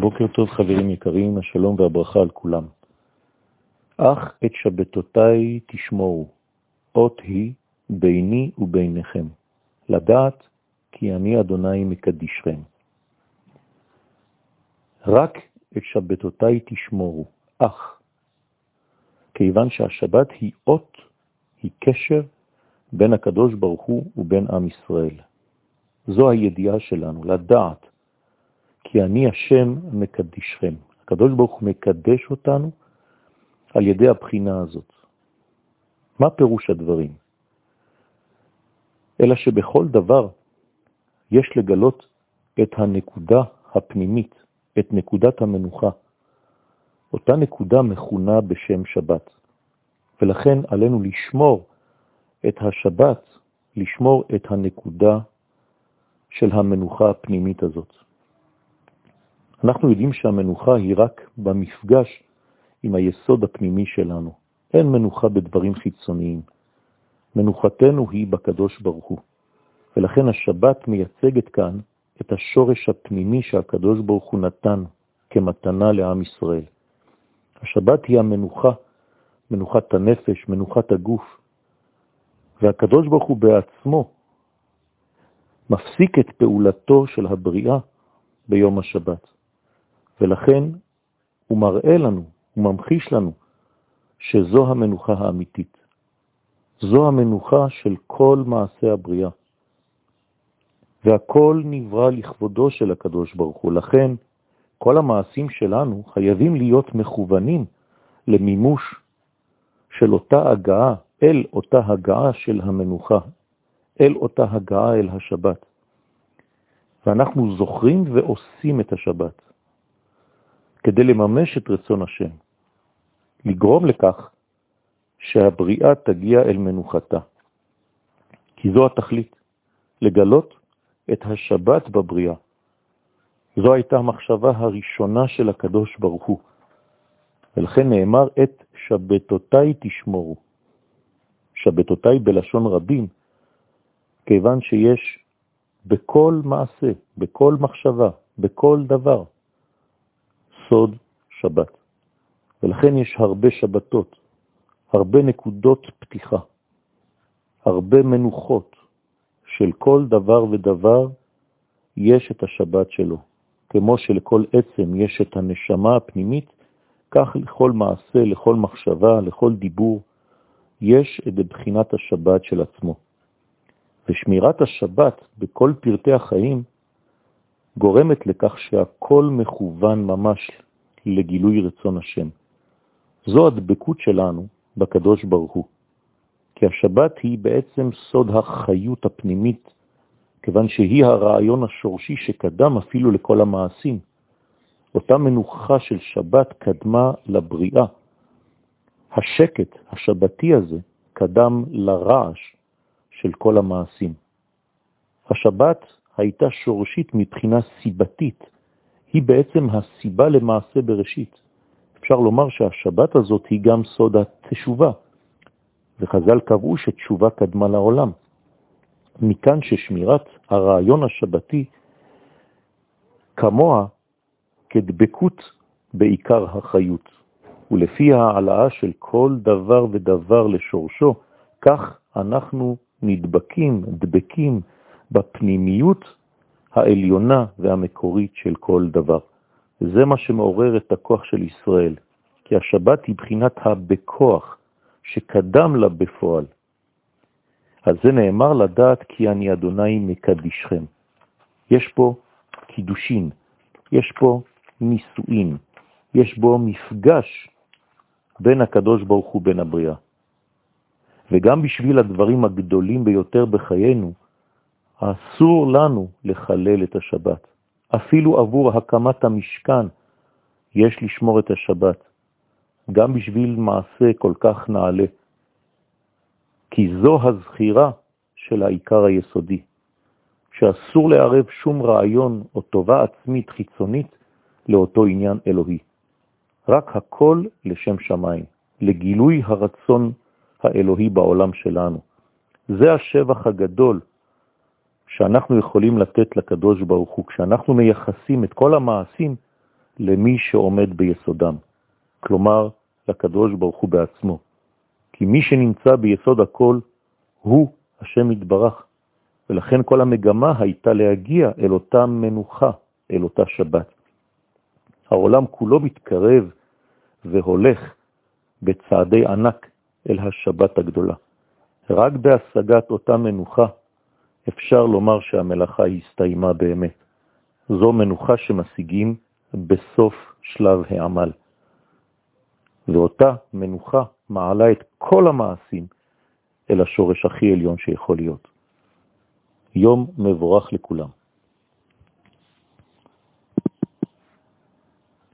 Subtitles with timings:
[0.00, 2.64] בוקר טוב חברים יקרים, השלום והברכה על כולם.
[3.96, 6.28] אך את שבתותיי תשמורו,
[6.94, 7.52] אות היא
[7.90, 9.26] ביני וביניכם,
[9.88, 10.48] לדעת
[10.92, 12.60] כי אני אדוני מקדישכם.
[15.06, 15.38] רק
[15.76, 17.24] את שבתותיי תשמורו,
[17.58, 18.00] אך,
[19.34, 20.96] כיוון שהשבת היא אות,
[21.62, 22.22] היא קשר
[22.92, 25.16] בין הקדוש ברוך הוא ובין עם ישראל.
[26.06, 27.86] זו הידיעה שלנו, לדעת
[28.88, 30.74] כי אני השם מקדישכם.
[31.02, 32.70] הקדוש ברוך מקדש אותנו
[33.74, 34.92] על ידי הבחינה הזאת.
[36.18, 37.12] מה פירוש הדברים?
[39.20, 40.28] אלא שבכל דבר
[41.30, 42.06] יש לגלות
[42.62, 43.42] את הנקודה
[43.74, 44.34] הפנימית,
[44.78, 45.90] את נקודת המנוחה.
[47.12, 49.30] אותה נקודה מכונה בשם שבת,
[50.22, 51.66] ולכן עלינו לשמור
[52.48, 53.28] את השבת,
[53.76, 55.18] לשמור את הנקודה
[56.30, 58.05] של המנוחה הפנימית הזאת.
[59.64, 62.22] אנחנו יודעים שהמנוחה היא רק במפגש
[62.82, 64.32] עם היסוד הפנימי שלנו.
[64.74, 66.40] אין מנוחה בדברים חיצוניים.
[67.36, 69.18] מנוחתנו היא בקדוש ברוך הוא.
[69.96, 71.78] ולכן השבת מייצגת כאן
[72.20, 74.84] את השורש הפנימי שהקדוש ברוך הוא נתן
[75.30, 76.64] כמתנה לעם ישראל.
[77.62, 78.70] השבת היא המנוחה,
[79.50, 81.40] מנוחת הנפש, מנוחת הגוף.
[82.62, 84.10] והקדוש ברוך הוא בעצמו
[85.70, 87.78] מפסיק את פעולתו של הבריאה
[88.48, 89.35] ביום השבת.
[90.20, 90.64] ולכן
[91.46, 93.32] הוא מראה לנו, הוא ממחיש לנו,
[94.18, 95.76] שזו המנוחה האמיתית.
[96.80, 99.30] זו המנוחה של כל מעשה הבריאה.
[101.04, 103.72] והכל נברא לכבודו של הקדוש ברוך הוא.
[103.72, 104.10] לכן
[104.78, 107.64] כל המעשים שלנו חייבים להיות מכוונים
[108.28, 108.94] למימוש
[109.98, 113.18] של אותה הגעה, אל אותה הגעה של המנוחה,
[114.00, 115.66] אל אותה הגעה אל השבת.
[117.06, 119.45] ואנחנו זוכרים ועושים את השבת.
[120.86, 122.30] כדי לממש את רצון השם,
[123.44, 124.30] לגרום לכך
[125.18, 127.18] שהבריאה תגיע אל מנוחתה.
[128.56, 129.36] כי זו התכלית,
[130.02, 130.54] לגלות
[131.12, 132.34] את השבת בבריאה.
[133.56, 136.38] זו הייתה המחשבה הראשונה של הקדוש ברוך הוא,
[137.56, 140.36] ולכן נאמר את שבתותיי תשמורו.
[141.54, 143.06] שבתותיי בלשון רבים,
[144.26, 145.18] כיוון שיש
[145.86, 149.24] בכל מעשה, בכל מחשבה, בכל דבר,
[150.68, 150.96] סוד
[151.40, 151.76] שבת.
[152.62, 154.16] ולכן יש הרבה שבתות,
[154.92, 156.38] הרבה נקודות פתיחה,
[157.64, 158.76] הרבה מנוחות
[159.46, 161.08] של כל דבר ודבר
[161.96, 163.18] יש את השבת שלו.
[163.68, 166.52] כמו שלכל עצם יש את הנשמה הפנימית,
[167.10, 170.02] כך לכל מעשה, לכל מחשבה, לכל דיבור,
[170.80, 172.94] יש את בחינת השבת של עצמו.
[174.08, 176.62] ושמירת השבת בכל פרטי החיים
[177.78, 180.50] גורמת לכך שהכל מכוון ממש
[181.06, 182.28] לגילוי רצון השם.
[183.26, 185.64] זו הדבקות שלנו בקדוש ברוך הוא.
[186.54, 189.74] כי השבת היא בעצם סוד החיות הפנימית,
[190.42, 193.98] כיוון שהיא הרעיון השורשי שקדם אפילו לכל המעשים.
[194.94, 197.84] אותה מנוחה של שבת קדמה לבריאה.
[199.12, 200.78] השקט השבתי הזה
[201.12, 202.38] קדם לרעש
[203.10, 204.12] של כל המעשים.
[205.30, 205.84] השבת
[206.16, 208.44] הייתה שורשית מבחינה סיבתית,
[209.12, 211.40] היא בעצם הסיבה למעשה בראשית.
[212.00, 214.90] אפשר לומר שהשבת הזאת היא גם סוד התשובה,
[216.00, 218.10] וחז"ל קבעו שתשובה קדמה לעולם.
[219.22, 221.64] מכאן ששמירת הרעיון השבתי
[223.36, 223.86] כמוה
[224.70, 225.50] כדבקות
[225.94, 227.10] בעיקר החיות,
[227.70, 231.14] ולפי העלאה של כל דבר ודבר לשורשו,
[231.60, 234.60] כך אנחנו נדבקים, דבקים,
[235.10, 236.04] בפנימיות
[236.72, 239.18] העליונה והמקורית של כל דבר.
[239.80, 241.94] זה מה שמעורר את הכוח של ישראל,
[242.44, 244.58] כי השבת היא בחינת הבכוח
[245.02, 246.44] שקדם לה בפועל.
[247.86, 250.84] אז זה נאמר לדעת כי אני אדוני מקדישכם.
[251.70, 252.14] יש פה
[252.66, 253.30] קידושין,
[253.92, 254.40] יש פה
[254.80, 255.56] נישואין,
[256.14, 257.48] יש בו מפגש
[258.40, 259.94] בין הקדוש ברוך הוא בין הבריאה.
[261.32, 264.12] וגם בשביל הדברים הגדולים ביותר בחיינו,
[265.00, 267.46] אסור לנו לחלל את השבת.
[267.94, 269.86] אפילו עבור הקמת המשכן
[270.74, 272.04] יש לשמור את השבת,
[272.92, 275.04] גם בשביל מעשה כל כך נעלה.
[276.70, 277.90] כי זו הזכירה
[278.36, 279.60] של העיקר היסודי,
[280.52, 284.18] שאסור לערב שום רעיון או טובה עצמית חיצונית
[284.68, 285.78] לאותו עניין אלוהי.
[286.68, 288.44] רק הכל לשם שמיים,
[288.80, 290.12] לגילוי הרצון
[290.62, 292.00] האלוהי בעולם שלנו.
[292.68, 294.00] זה השבח הגדול
[295.08, 299.36] שאנחנו יכולים לתת לקדוש ברוך הוא, כשאנחנו מייחסים את כל המעשים
[299.98, 301.56] למי שעומד ביסודם,
[302.20, 302.68] כלומר
[303.08, 304.38] לקדוש ברוך הוא בעצמו.
[305.12, 306.78] כי מי שנמצא ביסוד הכל
[307.40, 308.82] הוא השם יתברך,
[309.50, 312.70] ולכן כל המגמה הייתה להגיע אל אותה מנוחה,
[313.10, 313.92] אל אותה שבת.
[315.10, 316.50] העולם כולו מתקרב
[317.24, 317.94] והולך
[318.62, 319.70] בצעדי ענק
[320.10, 321.14] אל השבת הגדולה.
[321.90, 323.66] רק בהשגת אותה מנוחה
[324.48, 326.94] אפשר לומר שהמלאכה הסתיימה באמת.
[327.68, 329.16] זו מנוחה שמשיגים
[329.54, 331.32] בסוף שלב העמל.
[332.88, 335.86] ואותה מנוחה מעלה את כל המעשים
[336.70, 338.48] אל השורש הכי עליון שיכול להיות.
[339.74, 341.08] יום מבורך לכולם.